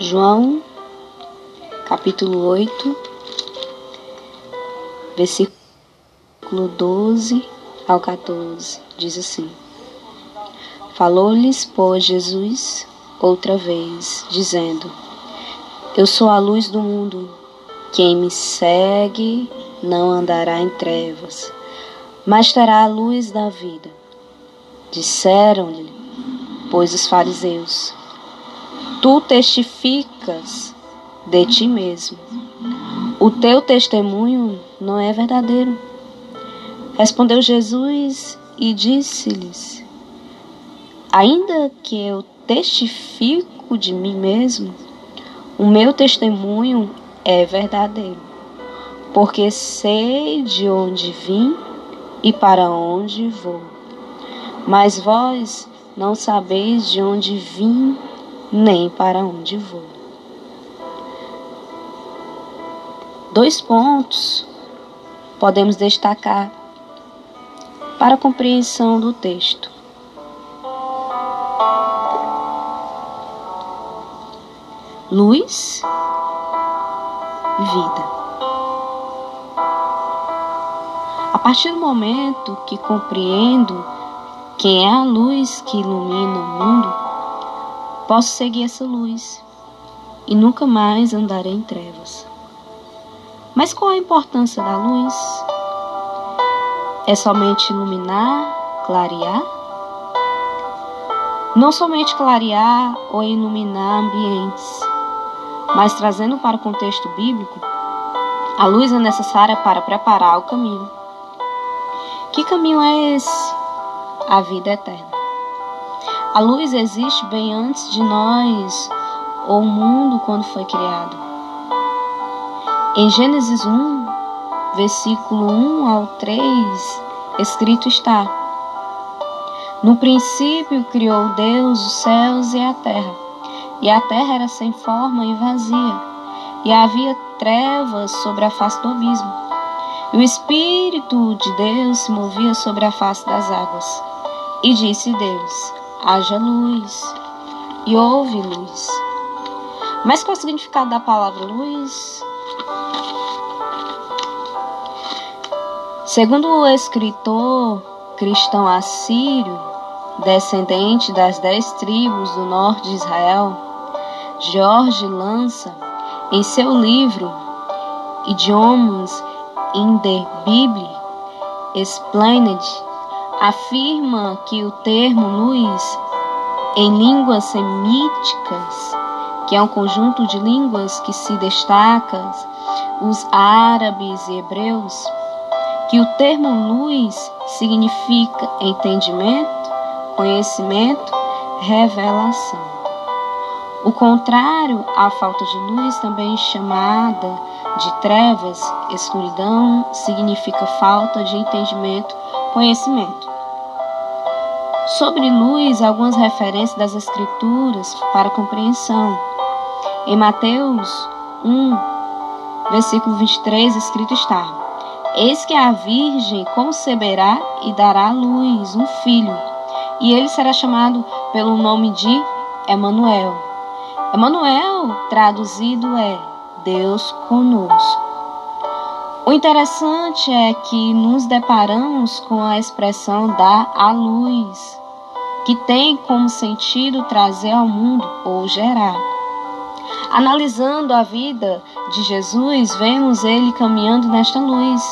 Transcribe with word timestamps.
João, 0.00 0.62
capítulo 1.86 2.46
8, 2.46 2.96
versículo 5.16 6.68
12 6.76 7.44
ao 7.88 7.98
14, 7.98 8.78
diz 8.96 9.18
assim: 9.18 9.50
Falou-lhes, 10.94 11.64
pois, 11.64 12.04
Jesus 12.04 12.86
outra 13.20 13.56
vez, 13.56 14.24
dizendo: 14.30 14.88
Eu 15.96 16.06
sou 16.06 16.28
a 16.28 16.38
luz 16.38 16.68
do 16.68 16.80
mundo. 16.80 17.28
Quem 17.92 18.14
me 18.14 18.30
segue 18.30 19.50
não 19.82 20.12
andará 20.12 20.60
em 20.60 20.68
trevas, 20.68 21.52
mas 22.24 22.52
terá 22.52 22.84
a 22.84 22.86
luz 22.86 23.32
da 23.32 23.48
vida. 23.48 23.90
Disseram-lhe, 24.92 25.92
pois, 26.70 26.94
os 26.94 27.08
fariseus: 27.08 27.97
Tu 29.00 29.20
testificas 29.22 30.74
de 31.26 31.46
ti 31.46 31.68
mesmo. 31.68 32.18
O 33.20 33.30
teu 33.30 33.60
testemunho 33.60 34.58
não 34.80 34.98
é 34.98 35.12
verdadeiro. 35.12 35.78
Respondeu 36.96 37.40
Jesus 37.40 38.38
e 38.58 38.74
disse-lhes: 38.74 39.84
Ainda 41.12 41.70
que 41.82 42.00
eu 42.00 42.24
testifico 42.46 43.78
de 43.78 43.92
mim 43.92 44.14
mesmo, 44.14 44.74
o 45.58 45.66
meu 45.66 45.92
testemunho 45.92 46.90
é 47.24 47.44
verdadeiro, 47.44 48.20
porque 49.12 49.50
sei 49.50 50.42
de 50.42 50.68
onde 50.68 51.12
vim 51.12 51.54
e 52.22 52.32
para 52.32 52.70
onde 52.70 53.28
vou. 53.28 53.60
Mas 54.66 54.98
vós 54.98 55.68
não 55.96 56.14
sabeis 56.14 56.90
de 56.90 57.02
onde 57.02 57.36
vim 57.36 57.96
nem 58.52 58.88
para 58.88 59.18
onde 59.18 59.56
vou. 59.56 59.84
Dois 63.32 63.60
pontos 63.60 64.46
podemos 65.38 65.76
destacar 65.76 66.50
para 67.98 68.14
a 68.14 68.18
compreensão 68.18 68.98
do 68.98 69.12
texto. 69.12 69.70
Luz 75.10 75.82
e 77.58 77.62
vida. 77.62 78.18
A 81.32 81.38
partir 81.38 81.70
do 81.70 81.80
momento 81.80 82.56
que 82.66 82.76
compreendo 82.78 83.84
quem 84.58 84.84
é 84.84 84.90
a 84.90 85.04
luz 85.04 85.62
que 85.62 85.78
ilumina 85.78 86.38
o 86.38 86.46
mundo, 86.46 87.07
Posso 88.08 88.28
seguir 88.28 88.64
essa 88.64 88.84
luz 88.84 89.44
e 90.26 90.34
nunca 90.34 90.66
mais 90.66 91.12
andarei 91.12 91.52
em 91.52 91.60
trevas. 91.60 92.26
Mas 93.54 93.74
qual 93.74 93.90
a 93.90 93.98
importância 93.98 94.62
da 94.62 94.78
luz? 94.78 95.14
É 97.06 97.14
somente 97.14 97.70
iluminar, 97.70 98.82
clarear? 98.86 99.42
Não 101.54 101.70
somente 101.70 102.16
clarear 102.16 102.96
ou 103.12 103.22
iluminar 103.22 104.02
ambientes, 104.04 104.80
mas 105.76 105.92
trazendo 105.92 106.38
para 106.38 106.56
o 106.56 106.60
contexto 106.60 107.06
bíblico, 107.10 107.60
a 108.58 108.64
luz 108.64 108.90
é 108.90 108.98
necessária 108.98 109.56
para 109.56 109.82
preparar 109.82 110.38
o 110.38 110.42
caminho. 110.44 110.90
Que 112.32 112.42
caminho 112.44 112.80
é 112.80 113.16
esse? 113.16 113.54
A 114.30 114.40
vida 114.40 114.70
eterna. 114.70 115.07
A 116.38 116.40
luz 116.40 116.72
existe 116.72 117.26
bem 117.26 117.52
antes 117.52 117.90
de 117.90 118.00
nós 118.00 118.88
ou 119.48 119.60
o 119.60 119.66
mundo 119.66 120.20
quando 120.20 120.44
foi 120.44 120.64
criado. 120.66 121.16
Em 122.94 123.10
Gênesis 123.10 123.66
1, 123.66 124.06
versículo 124.76 125.50
1 125.50 125.88
ao 125.88 126.06
3, 126.06 127.02
escrito 127.40 127.88
está: 127.88 128.24
No 129.82 129.96
princípio 129.96 130.84
criou 130.92 131.30
Deus 131.30 131.84
os 131.84 131.92
céus 132.02 132.54
e 132.54 132.60
a 132.60 132.72
terra, 132.72 133.14
e 133.82 133.90
a 133.90 134.00
terra 134.02 134.34
era 134.36 134.46
sem 134.46 134.72
forma 134.72 135.26
e 135.26 135.34
vazia, 135.34 136.00
e 136.64 136.72
havia 136.72 137.16
trevas 137.40 138.12
sobre 138.22 138.44
a 138.44 138.50
face 138.50 138.80
do 138.80 138.90
abismo. 138.90 139.32
E 140.12 140.18
o 140.18 140.22
Espírito 140.22 141.34
de 141.34 141.56
Deus 141.56 141.98
se 141.98 142.12
movia 142.12 142.54
sobre 142.54 142.84
a 142.84 142.92
face 142.92 143.26
das 143.26 143.50
águas. 143.50 144.04
E 144.62 144.72
disse 144.74 145.12
Deus: 145.12 145.87
haja 146.04 146.38
luz 146.38 147.14
e 147.86 147.96
houve 147.96 148.40
luz. 148.40 148.88
Mas 150.04 150.22
qual 150.22 150.34
é 150.34 150.38
o 150.38 150.40
significado 150.40 150.90
da 150.90 151.00
palavra 151.00 151.44
luz? 151.44 152.22
Segundo 156.06 156.48
o 156.48 156.66
escritor 156.66 157.82
cristão 158.16 158.66
assírio, 158.66 159.58
descendente 160.24 161.12
das 161.12 161.38
dez 161.38 161.72
tribos 161.74 162.30
do 162.32 162.46
norte 162.46 162.82
de 162.88 162.94
Israel, 162.94 163.56
George 164.40 165.06
lança 165.06 165.74
em 166.32 166.42
seu 166.42 166.70
livro 166.72 167.30
Idiomas 168.26 169.22
in 169.74 169.98
the 169.98 170.26
Bible 170.44 170.90
Explained 171.74 172.87
afirma 173.40 174.36
que 174.46 174.64
o 174.64 174.70
termo 174.70 175.28
luz 175.28 175.98
em 176.76 176.96
línguas 176.96 177.44
semíticas, 177.44 178.96
que 179.46 179.54
é 179.54 179.62
um 179.62 179.68
conjunto 179.68 180.26
de 180.26 180.38
línguas 180.40 180.98
que 181.00 181.12
se 181.12 181.32
destacam, 181.36 182.32
os 183.00 183.26
árabes 183.30 184.26
e 184.28 184.38
hebreus, 184.38 185.04
que 185.88 186.00
o 186.00 186.06
termo 186.16 186.72
luz 186.72 187.32
significa 187.46 188.50
entendimento, 188.60 189.70
conhecimento, 190.16 191.12
revelação. 191.60 192.68
O 193.84 193.92
contrário 193.92 194.84
à 194.96 195.08
falta 195.10 195.44
de 195.44 195.58
luz, 195.58 195.96
também 196.00 196.36
chamada 196.36 197.38
de 197.78 197.92
trevas, 198.00 198.60
escuridão, 198.90 199.86
significa 199.92 200.66
falta 200.80 201.22
de 201.22 201.36
entendimento, 201.36 202.14
conhecimento. 202.52 203.28
Sobre 204.98 205.28
luz, 205.28 205.82
algumas 205.82 206.16
referências 206.16 206.78
das 206.78 206.94
Escrituras 206.94 207.94
para 208.12 208.30
compreensão. 208.30 209.18
Em 210.06 210.16
Mateus 210.16 211.08
1, 211.44 211.78
versículo 212.70 213.16
23, 213.16 213.76
escrito 213.76 214.14
está: 214.14 214.46
Eis 215.16 215.44
que 215.44 215.54
a 215.54 215.72
Virgem 215.72 216.44
conceberá 216.54 217.38
e 217.62 217.72
dará 217.74 218.08
à 218.08 218.12
luz 218.12 218.74
um 218.74 218.86
filho, 219.04 219.36
e 220.00 220.14
ele 220.14 220.28
será 220.28 220.52
chamado 220.52 221.04
pelo 221.32 221.56
nome 221.56 221.90
de 221.90 222.24
Emanuel. 222.66 223.36
Emanuel, 224.14 224.96
traduzido 225.10 225.86
é 225.96 226.18
Deus 226.64 227.12
conosco. 227.28 228.07
O 229.28 229.32
interessante 229.34 230.32
é 230.32 230.54
que 230.54 230.94
nos 230.94 231.26
deparamos 231.26 232.18
com 232.20 232.42
a 232.42 232.58
expressão 232.58 233.26
dar 233.36 233.70
à 233.74 233.92
luz, 233.92 234.80
que 235.44 235.54
tem 235.66 235.98
como 235.98 236.30
sentido 236.30 237.02
trazer 237.02 237.50
ao 237.50 237.68
mundo 237.68 238.08
ou 238.24 238.48
gerar. 238.48 238.96
Analisando 240.10 240.94
a 240.94 241.02
vida 241.02 241.62
de 241.92 242.04
Jesus, 242.04 242.74
vemos 242.76 243.22
ele 243.22 243.52
caminhando 243.52 244.08
nesta 244.08 244.40
luz. 244.40 244.82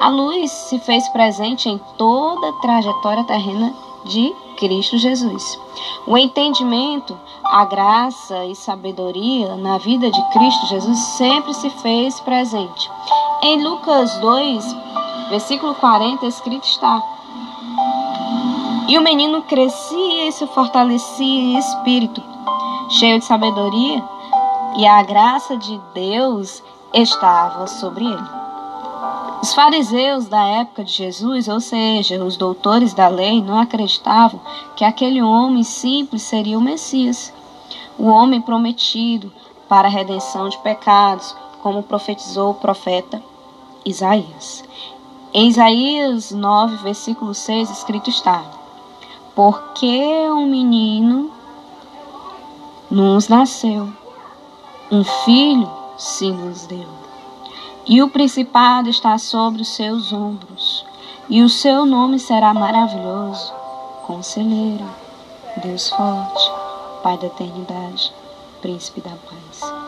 A 0.00 0.08
luz 0.08 0.50
se 0.50 0.80
fez 0.80 1.08
presente 1.10 1.68
em 1.68 1.80
toda 1.96 2.48
a 2.48 2.54
trajetória 2.54 3.22
terrena 3.22 3.72
de 4.04 4.34
Cristo 4.56 4.98
Jesus. 4.98 5.56
O 6.04 6.18
entendimento, 6.18 7.16
a 7.44 7.64
graça 7.64 8.44
e 8.44 8.56
sabedoria 8.56 9.54
na 9.54 9.78
vida 9.78 10.10
de 10.10 10.22
Cristo 10.30 10.66
Jesus 10.66 10.98
sempre 11.16 11.54
se 11.54 11.70
fez 11.70 12.18
presente. 12.18 12.90
Em 13.40 13.62
Lucas 13.62 14.18
2, 14.18 14.76
versículo 15.30 15.72
40, 15.76 16.26
escrito 16.26 16.66
está: 16.66 17.00
E 18.88 18.98
o 18.98 19.00
menino 19.00 19.42
crescia 19.42 20.26
e 20.26 20.32
se 20.32 20.44
fortalecia 20.48 21.40
em 21.40 21.56
espírito, 21.56 22.20
cheio 22.90 23.20
de 23.20 23.24
sabedoria, 23.24 24.02
e 24.76 24.84
a 24.84 25.00
graça 25.04 25.56
de 25.56 25.80
Deus 25.94 26.64
estava 26.92 27.68
sobre 27.68 28.06
ele. 28.06 28.28
Os 29.40 29.54
fariseus 29.54 30.26
da 30.26 30.44
época 30.44 30.82
de 30.82 30.92
Jesus, 30.92 31.46
ou 31.46 31.60
seja, 31.60 32.22
os 32.24 32.36
doutores 32.36 32.92
da 32.92 33.06
lei, 33.06 33.40
não 33.40 33.60
acreditavam 33.60 34.40
que 34.74 34.84
aquele 34.84 35.22
homem 35.22 35.62
simples 35.62 36.22
seria 36.22 36.58
o 36.58 36.60
Messias, 36.60 37.32
o 37.96 38.08
homem 38.08 38.40
prometido 38.40 39.32
para 39.68 39.86
a 39.86 39.90
redenção 39.90 40.48
de 40.48 40.58
pecados, 40.58 41.36
como 41.62 41.84
profetizou 41.84 42.50
o 42.50 42.54
profeta 42.54 43.27
Isaías. 43.88 44.64
Em 45.32 45.48
Isaías 45.48 46.30
9, 46.30 46.76
versículo 46.76 47.34
6, 47.34 47.70
escrito 47.70 48.10
está: 48.10 48.44
Porque 49.34 50.28
um 50.30 50.46
menino 50.46 51.30
nos 52.90 53.28
nasceu, 53.28 53.88
um 54.90 55.04
filho 55.04 55.70
se 55.96 56.30
nos 56.30 56.66
deu. 56.66 56.88
E 57.86 58.02
o 58.02 58.10
principado 58.10 58.88
está 58.90 59.16
sobre 59.16 59.62
os 59.62 59.68
seus 59.68 60.12
ombros, 60.12 60.84
e 61.28 61.42
o 61.42 61.48
seu 61.48 61.86
nome 61.86 62.18
será 62.18 62.52
maravilhoso, 62.52 63.52
conselheiro, 64.06 64.86
Deus 65.62 65.88
forte, 65.88 66.52
Pai 67.02 67.16
da 67.16 67.26
eternidade, 67.28 68.12
príncipe 68.60 69.00
da 69.00 69.10
paz. 69.10 69.87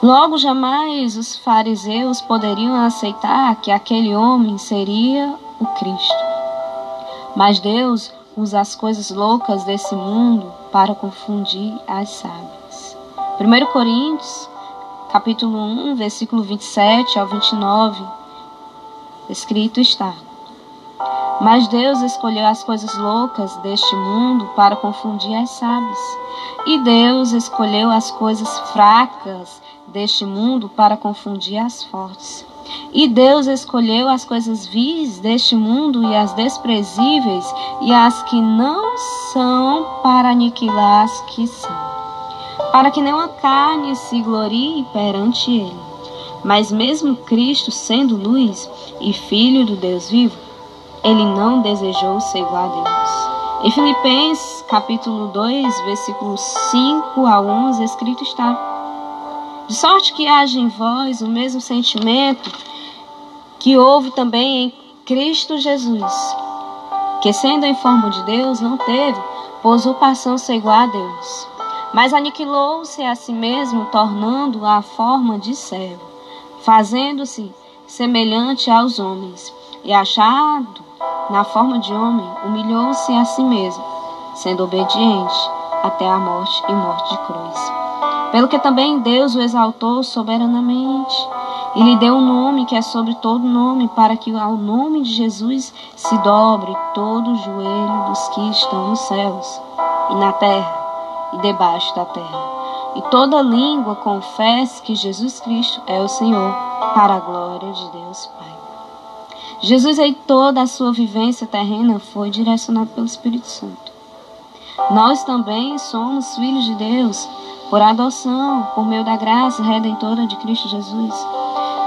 Logo 0.00 0.38
jamais 0.38 1.16
os 1.16 1.36
fariseus 1.38 2.20
poderiam 2.20 2.76
aceitar 2.84 3.56
que 3.56 3.72
aquele 3.72 4.14
homem 4.14 4.56
seria 4.56 5.34
o 5.58 5.66
Cristo. 5.66 6.24
Mas 7.34 7.58
Deus 7.58 8.12
usa 8.36 8.60
as 8.60 8.76
coisas 8.76 9.10
loucas 9.10 9.64
desse 9.64 9.96
mundo 9.96 10.52
para 10.70 10.94
confundir 10.94 11.76
as 11.88 12.10
sábias. 12.10 12.96
1 13.40 13.72
Coríntios, 13.72 14.48
capítulo 15.10 15.58
1, 15.58 15.96
versículo 15.96 16.44
27 16.44 17.18
ao 17.18 17.26
29, 17.26 18.00
escrito 19.28 19.80
está: 19.80 20.14
Mas 21.40 21.66
Deus 21.66 22.00
escolheu 22.02 22.46
as 22.46 22.62
coisas 22.62 22.96
loucas 22.96 23.56
deste 23.56 23.96
mundo 23.96 24.44
para 24.54 24.76
confundir 24.76 25.34
as 25.38 25.50
sábias, 25.50 25.98
e 26.66 26.78
Deus 26.78 27.32
escolheu 27.32 27.90
as 27.90 28.12
coisas 28.12 28.60
fracas 28.70 29.60
deste 29.92 30.24
mundo 30.24 30.68
para 30.68 30.96
confundir 30.96 31.58
as 31.58 31.82
fortes. 31.84 32.44
E 32.92 33.08
Deus 33.08 33.46
escolheu 33.46 34.08
as 34.08 34.24
coisas 34.24 34.66
vis 34.66 35.18
deste 35.18 35.54
mundo 35.56 36.02
e 36.04 36.14
as 36.14 36.32
desprezíveis 36.34 37.54
e 37.80 37.92
as 37.92 38.22
que 38.24 38.40
não 38.40 38.96
são 39.32 39.86
para 40.02 40.30
aniquilar 40.30 41.04
as 41.04 41.20
que 41.22 41.46
são, 41.46 41.76
para 42.72 42.90
que 42.90 43.00
nenhuma 43.00 43.28
carne 43.28 43.96
se 43.96 44.20
glorie 44.20 44.86
perante 44.92 45.50
ele. 45.50 45.88
Mas 46.44 46.70
mesmo 46.70 47.16
Cristo, 47.16 47.70
sendo 47.70 48.16
luz 48.16 48.70
e 49.00 49.12
filho 49.12 49.66
do 49.66 49.76
Deus 49.76 50.08
vivo, 50.10 50.36
ele 51.02 51.24
não 51.24 51.62
desejou 51.62 52.20
ser 52.20 52.40
igual 52.40 52.64
a 52.64 52.68
Deus. 52.68 53.38
Em 53.64 53.70
Filipenses 53.72 54.64
capítulo 54.68 55.28
2, 55.28 55.84
versículos 55.84 56.40
5 56.40 57.26
a 57.26 57.40
11, 57.40 57.82
escrito 57.82 58.22
está: 58.22 58.77
de 59.68 59.74
sorte 59.74 60.14
que 60.14 60.26
haja 60.26 60.58
em 60.58 60.68
vós 60.68 61.20
o 61.20 61.28
mesmo 61.28 61.60
sentimento 61.60 62.50
que 63.58 63.76
houve 63.76 64.10
também 64.12 64.64
em 64.64 64.74
Cristo 65.04 65.58
Jesus, 65.58 66.36
que 67.20 67.32
sendo 67.34 67.66
em 67.66 67.74
forma 67.74 68.08
de 68.08 68.22
Deus, 68.22 68.60
não 68.60 68.78
teve 68.78 69.20
por 69.62 69.74
usurpação 69.74 70.38
ser 70.38 70.54
igual 70.54 70.80
a 70.80 70.86
Deus, 70.86 71.48
mas 71.92 72.14
aniquilou-se 72.14 73.02
a 73.02 73.14
si 73.14 73.32
mesmo, 73.32 73.84
tornando 73.86 74.64
a 74.64 74.80
forma 74.80 75.38
de 75.38 75.54
servo, 75.54 76.00
fazendo-se 76.62 77.52
semelhante 77.86 78.70
aos 78.70 78.98
homens, 78.98 79.52
e 79.84 79.92
achado 79.92 80.82
na 81.28 81.44
forma 81.44 81.78
de 81.78 81.92
homem, 81.92 82.26
humilhou-se 82.44 83.12
a 83.12 83.24
si 83.26 83.42
mesmo, 83.42 83.84
sendo 84.34 84.64
obediente 84.64 85.50
até 85.82 86.08
a 86.08 86.18
morte 86.18 86.62
e 86.68 86.72
morte 86.72 87.10
de 87.10 87.18
cruz. 87.18 87.77
Pelo 88.32 88.48
que 88.48 88.58
também 88.58 89.00
Deus 89.00 89.34
o 89.34 89.40
exaltou 89.40 90.02
soberanamente 90.02 91.16
e 91.74 91.82
lhe 91.82 91.96
deu 91.96 92.14
um 92.14 92.20
nome 92.20 92.66
que 92.66 92.74
é 92.74 92.82
sobre 92.82 93.14
todo 93.16 93.38
nome, 93.38 93.88
para 93.88 94.16
que 94.16 94.34
ao 94.36 94.56
nome 94.56 95.02
de 95.02 95.12
Jesus 95.12 95.72
se 95.96 96.18
dobre 96.18 96.74
todo 96.94 97.30
o 97.30 97.36
joelho 97.36 98.04
dos 98.08 98.28
que 98.28 98.50
estão 98.50 98.88
nos 98.88 99.00
céus 99.00 99.60
e 100.10 100.14
na 100.16 100.32
terra 100.32 101.30
e 101.34 101.38
debaixo 101.38 101.94
da 101.94 102.04
terra. 102.04 102.58
E 102.96 103.02
toda 103.02 103.40
língua 103.42 103.96
confesse 103.96 104.82
que 104.82 104.94
Jesus 104.94 105.40
Cristo 105.40 105.80
é 105.86 106.00
o 106.00 106.08
Senhor, 106.08 106.52
para 106.94 107.14
a 107.14 107.20
glória 107.20 107.72
de 107.72 107.90
Deus 107.90 108.26
Pai. 108.38 108.48
Jesus, 109.60 109.98
em 109.98 110.14
toda 110.14 110.62
a 110.62 110.66
sua 110.66 110.92
vivência 110.92 111.46
terrena, 111.46 111.98
foi 111.98 112.30
direcionado 112.30 112.90
pelo 112.90 113.06
Espírito 113.06 113.46
Santo. 113.46 113.92
Nós 114.90 115.24
também 115.24 115.76
somos 115.78 116.34
filhos 116.36 116.64
de 116.64 116.74
Deus 116.76 117.28
por 117.70 117.82
adoção, 117.82 118.66
por 118.74 118.86
meio 118.86 119.04
da 119.04 119.16
graça 119.16 119.62
redentora 119.62 120.26
de 120.26 120.36
Cristo 120.36 120.68
Jesus. 120.68 121.14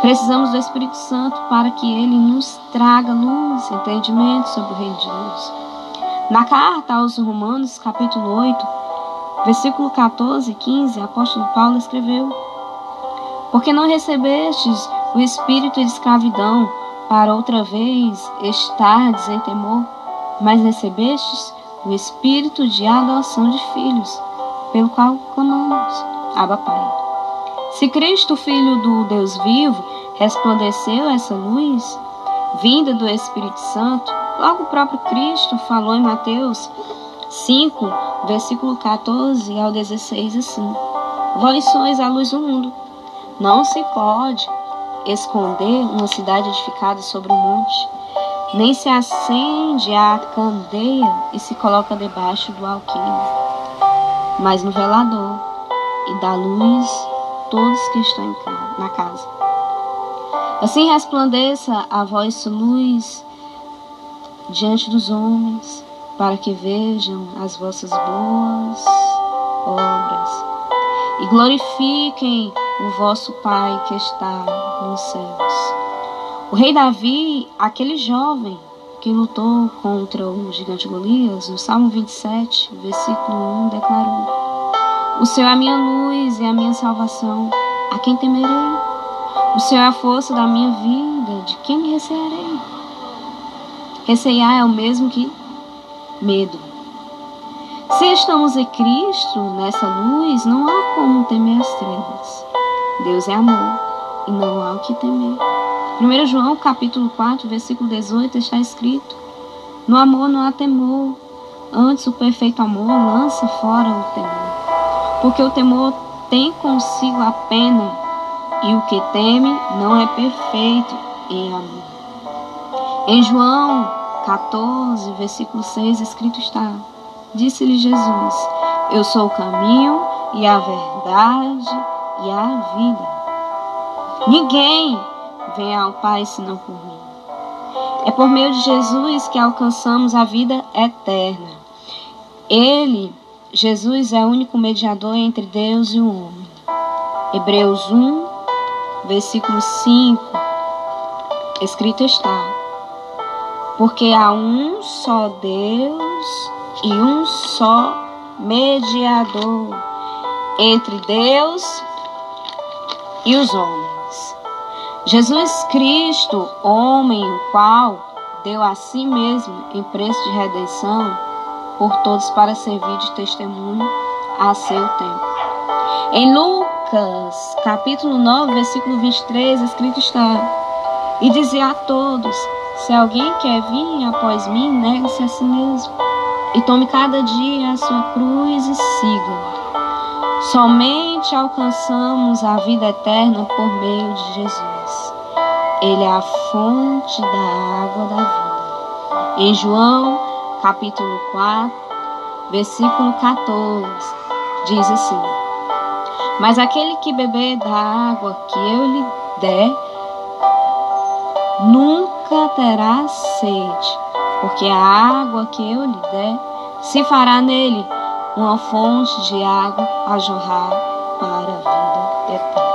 Precisamos 0.01 0.51
do 0.51 0.57
Espírito 0.57 0.95
Santo 0.95 1.39
para 1.49 1.71
que 1.71 1.91
ele 1.91 2.15
nos 2.15 2.59
traga 2.71 3.13
luz, 3.13 3.69
entendimento 3.71 4.49
sobre 4.49 4.73
o 4.73 4.77
reino 4.77 4.97
de 4.97 5.05
Deus. 5.05 5.53
Na 6.29 6.45
carta 6.45 6.95
aos 6.95 7.17
Romanos, 7.17 7.77
capítulo 7.79 8.33
8, 8.33 8.67
versículo 9.45 9.89
14 9.91 10.51
e 10.51 10.55
15, 10.55 10.99
o 10.99 11.03
apóstolo 11.03 11.45
Paulo 11.53 11.77
escreveu: 11.77 12.29
Porque 13.51 13.73
não 13.73 13.87
recebestes 13.87 14.89
o 15.15 15.19
espírito 15.19 15.79
de 15.79 15.87
escravidão 15.87 16.69
para 17.09 17.35
outra 17.35 17.63
vez 17.63 18.31
estardes 18.43 19.27
em 19.29 19.39
temor, 19.39 19.83
mas 20.39 20.61
recebestes 20.61 21.53
o 21.85 21.91
espírito 21.91 22.67
de 22.67 22.85
adoção 22.85 23.49
de 23.49 23.59
filhos 23.73 24.21
pelo 24.71 24.89
qual 24.89 25.15
clamamos, 25.33 26.06
Abba 26.35 26.57
Pai. 26.57 26.91
Se 27.73 27.88
Cristo, 27.89 28.35
Filho 28.35 28.81
do 28.81 29.03
Deus 29.06 29.38
vivo, 29.38 29.83
resplandeceu 30.15 31.09
essa 31.09 31.33
luz, 31.33 32.00
vinda 32.62 32.94
do 32.94 33.07
Espírito 33.07 33.59
Santo, 33.59 34.12
logo 34.39 34.63
o 34.63 34.68
próprio 34.68 35.00
Cristo 35.00 35.57
falou 35.68 35.95
em 35.95 36.01
Mateus 36.01 36.69
5, 37.29 37.91
versículo 38.27 38.75
14 38.77 39.57
ao 39.59 39.71
16 39.71 40.38
assim: 40.38 40.75
Vós 41.38 41.63
sois 41.71 42.00
a 42.00 42.09
luz 42.09 42.31
do 42.31 42.39
mundo. 42.39 42.74
Não 43.39 43.63
se 43.63 43.83
pode 43.94 44.47
esconder 45.06 45.85
uma 45.85 46.07
cidade 46.07 46.47
edificada 46.50 47.01
sobre 47.01 47.31
um 47.31 47.35
monte, 47.35 47.89
nem 48.53 48.74
se 48.74 48.89
acende 48.89 49.94
a 49.95 50.19
candeia 50.35 51.12
e 51.33 51.39
se 51.39 51.56
coloca 51.56 51.95
debaixo 51.95 52.51
do 52.51 52.65
alqueire 52.65 53.40
mas 54.41 54.63
no 54.63 54.71
velador, 54.71 55.39
e 56.07 56.19
dá 56.19 56.33
luz 56.33 56.89
todos 57.51 57.79
que 57.89 57.99
estão 57.99 58.35
na 58.79 58.89
casa. 58.89 59.27
Assim 60.61 60.91
resplandeça 60.91 61.85
a 61.89 62.03
vossa 62.03 62.49
luz 62.49 63.23
diante 64.49 64.89
dos 64.89 65.09
homens, 65.09 65.85
para 66.17 66.38
que 66.38 66.53
vejam 66.53 67.27
as 67.41 67.55
vossas 67.55 67.89
boas 67.89 68.85
obras 69.65 70.51
e 71.21 71.27
glorifiquem 71.27 72.51
o 72.79 72.89
vosso 72.98 73.31
Pai 73.43 73.83
que 73.88 73.95
está 73.95 74.45
nos 74.81 75.00
céus. 75.00 75.74
O 76.51 76.55
rei 76.55 76.74
Davi, 76.74 77.48
aquele 77.57 77.95
jovem 77.95 78.60
que 79.01 79.12
lutou 79.12 79.67
contra 79.81 80.29
o 80.29 80.51
gigante 80.51 80.88
Golias, 80.88 81.50
no 81.50 81.58
Salmo 81.58 81.89
27, 81.89 82.70
versículo 82.84 83.65
1, 83.65 83.70
declarou: 83.70 84.27
O 85.20 85.25
Senhor 85.25 85.48
é 85.48 85.53
a 85.53 85.55
minha 85.55 85.75
luz 85.75 86.39
e 86.39 86.46
a 86.46 86.53
minha 86.53 86.74
salvação, 86.75 87.50
a 87.91 87.98
quem 87.98 88.15
temerei? 88.17 88.48
O 89.55 89.60
Senhor 89.60 89.81
é 89.81 89.88
a 89.88 89.91
força 89.91 90.36
da 90.36 90.46
minha 90.46 90.70
vida, 90.70 91.41
de 91.48 91.58
quem 91.58 91.93
recearei? 91.93 92.60
Receiar 94.05 94.60
é 94.60 94.63
o 94.63 94.70
mesmo 94.70 95.10
que 95.10 95.31
medo. 96.22 96.60
Se 97.98 98.05
estamos 98.05 98.55
em 98.55 98.65
Cristo, 98.65 99.39
nessa 99.58 99.88
luz, 99.88 100.46
não 100.46 100.67
há 100.67 100.96
como 100.96 101.25
temer 101.25 101.60
as 101.60 101.74
trevas. 101.74 102.46
Deus 103.03 103.27
é 103.27 103.34
amor 103.34 103.79
e 104.27 104.31
não 104.31 104.62
há 104.62 104.74
o 104.74 104.79
que 104.79 104.93
temer. 104.93 105.38
1 106.00 106.25
João 106.25 106.55
capítulo 106.55 107.10
4, 107.10 107.48
versículo 107.48 107.89
18 107.89 108.38
está 108.38 108.57
escrito: 108.57 109.15
No 109.88 109.98
amor 109.98 110.29
não 110.29 110.48
há 110.48 110.51
temor, 110.51 111.15
antes 111.71 112.07
o 112.07 112.13
perfeito 112.13 112.62
amor 112.62 112.88
lança 112.88 113.48
fora 113.48 113.89
o 113.89 114.03
temor. 114.15 115.21
Porque 115.21 115.43
o 115.43 115.50
temor 115.51 115.93
tem 116.29 116.51
consigo 116.53 117.21
a 117.21 117.31
pena, 117.50 117.91
e 118.63 118.74
o 118.74 118.81
que 118.83 119.00
teme 119.12 119.55
não 119.79 120.00
é 120.00 120.07
perfeito 120.07 120.95
em 121.29 121.48
amor. 121.53 121.83
Em 123.07 123.21
João 123.24 123.91
14, 124.25 125.12
versículo 125.13 125.62
6, 125.62 126.00
escrito 126.00 126.39
está: 126.39 126.71
Disse-lhe 127.36 127.77
Jesus: 127.77 128.36
Eu 128.91 129.03
sou 129.03 129.27
o 129.27 129.29
caminho 129.31 130.01
e 130.33 130.48
a 130.48 130.57
verdade 130.57 131.86
e 132.24 132.31
a 132.31 132.75
vida. 132.75 133.21
Ninguém 134.27 135.11
venha 135.55 135.81
ao 135.81 135.93
Pai 135.93 136.25
senão 136.25 136.58
por 136.58 136.74
mim. 136.74 137.00
É 138.05 138.12
por 138.12 138.27
meio 138.27 138.51
de 138.51 138.62
Jesus 138.62 139.27
que 139.27 139.38
alcançamos 139.38 140.15
a 140.15 140.24
vida 140.24 140.63
eterna. 140.74 141.50
Ele, 142.50 143.13
Jesus, 143.53 144.12
é 144.12 144.25
o 144.25 144.29
único 144.29 144.58
mediador 144.58 145.15
entre 145.15 145.46
Deus 145.46 145.93
e 145.93 146.00
o 146.00 146.08
homem. 146.08 146.48
Hebreus 147.34 147.89
1, 147.91 148.25
versículo 149.05 149.62
5, 149.62 150.22
escrito 151.62 152.03
está: 152.03 152.46
Porque 153.77 154.12
há 154.13 154.31
um 154.31 154.81
só 154.81 155.29
Deus 155.41 156.51
e 156.84 156.91
um 156.91 157.25
só 157.25 157.93
mediador 158.39 159.70
entre 160.60 161.00
Deus 161.08 161.63
e 163.25 163.36
os 163.36 163.53
homens. 163.53 163.90
Jesus 165.03 165.51
Cristo, 165.72 166.48
homem, 166.62 167.25
o 167.25 167.39
qual 167.51 167.98
deu 168.43 168.62
a 168.62 168.75
si 168.75 169.03
mesmo 169.03 169.65
em 169.74 169.81
preço 169.81 170.24
de 170.24 170.38
redenção 170.38 171.17
por 171.79 171.91
todos 172.03 172.29
para 172.31 172.53
servir 172.53 172.98
de 173.00 173.12
testemunho 173.13 173.84
a 174.39 174.53
seu 174.53 174.88
tempo. 174.89 175.25
Em 176.13 176.31
Lucas, 176.31 177.58
capítulo 177.63 178.20
9, 178.20 178.53
versículo 178.53 179.00
23, 179.00 179.62
escrito 179.62 179.98
está: 179.98 180.39
E 181.20 181.31
dizer 181.31 181.62
a 181.62 181.74
todos: 181.74 182.36
Se 182.86 182.93
alguém 182.93 183.34
quer 183.41 183.60
vir 183.72 184.05
após 184.05 184.48
mim, 184.50 184.72
negue-se 184.72 185.24
a 185.24 185.27
si 185.27 185.43
mesmo, 185.43 185.93
e 186.53 186.62
tome 186.62 186.86
cada 186.86 187.24
dia 187.24 187.72
a 187.72 187.77
sua 187.77 188.03
cruz 188.13 188.67
e 188.67 188.75
siga. 188.75 189.61
Somente 190.50 191.36
alcançamos 191.36 192.43
a 192.43 192.57
vida 192.57 192.89
eterna 192.89 193.45
por 193.45 193.74
meio 193.79 194.12
de 194.12 194.33
Jesus. 194.33 195.13
Ele 195.83 196.03
é 196.03 196.12
a 196.12 196.21
fonte 196.21 197.21
da 197.21 197.83
água 197.83 198.05
da 198.07 198.24
vida. 198.24 199.33
Em 199.38 199.53
João, 199.53 200.19
capítulo 200.63 201.19
4, 201.31 201.71
versículo 202.50 203.13
14, 203.13 203.86
diz 204.65 204.91
assim: 204.91 205.21
Mas 206.39 206.57
aquele 206.57 206.95
que 206.98 207.13
beber 207.13 207.57
da 207.57 208.10
água 208.10 208.33
que 208.48 208.57
eu 208.57 208.88
lhe 208.88 209.05
der, 209.41 209.77
nunca 211.65 212.50
terá 212.55 213.07
sede, 213.07 214.00
porque 214.41 214.65
a 214.65 214.75
água 214.75 215.45
que 215.45 215.71
eu 215.71 215.86
lhe 215.86 216.01
der 216.12 216.39
se 216.81 217.03
fará 217.03 217.41
nele 217.41 218.00
uma 218.35 218.57
fonte 218.57 219.21
de 219.23 219.43
água 219.43 219.88
a 220.07 220.17
jorrar 220.17 220.69
para 221.19 221.27
a 221.27 221.57
vida 221.57 222.35
eterna. 222.35 222.70